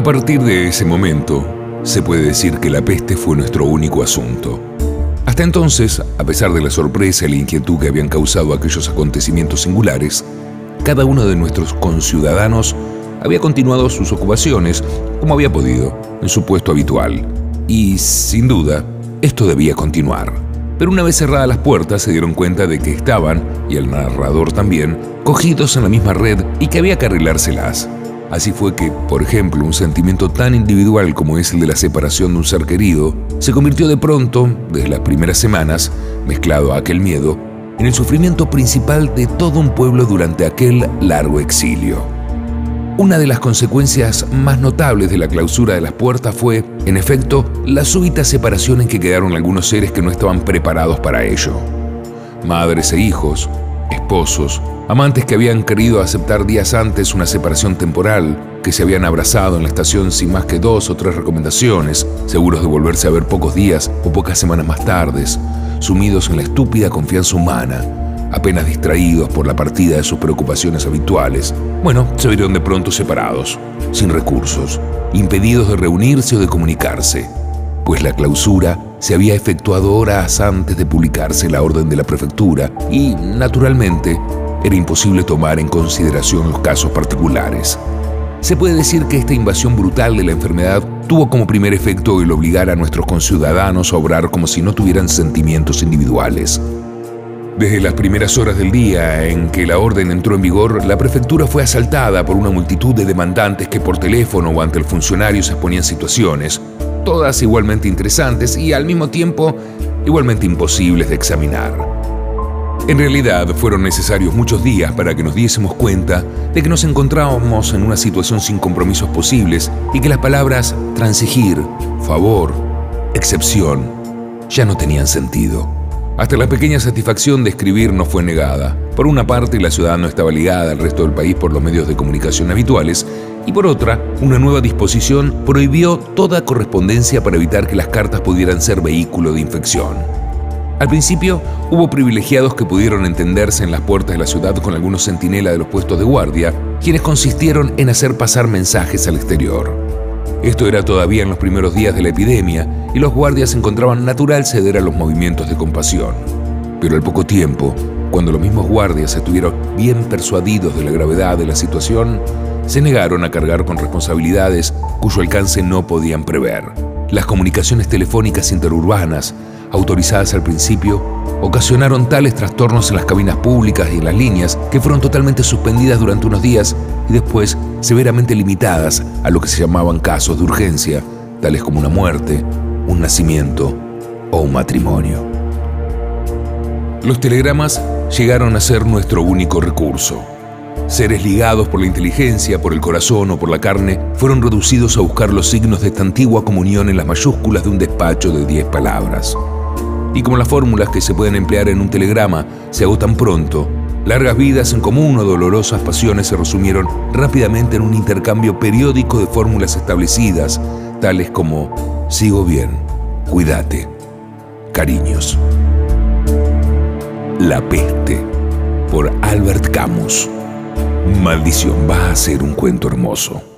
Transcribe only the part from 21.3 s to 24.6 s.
las puertas se dieron cuenta de que estaban, y el narrador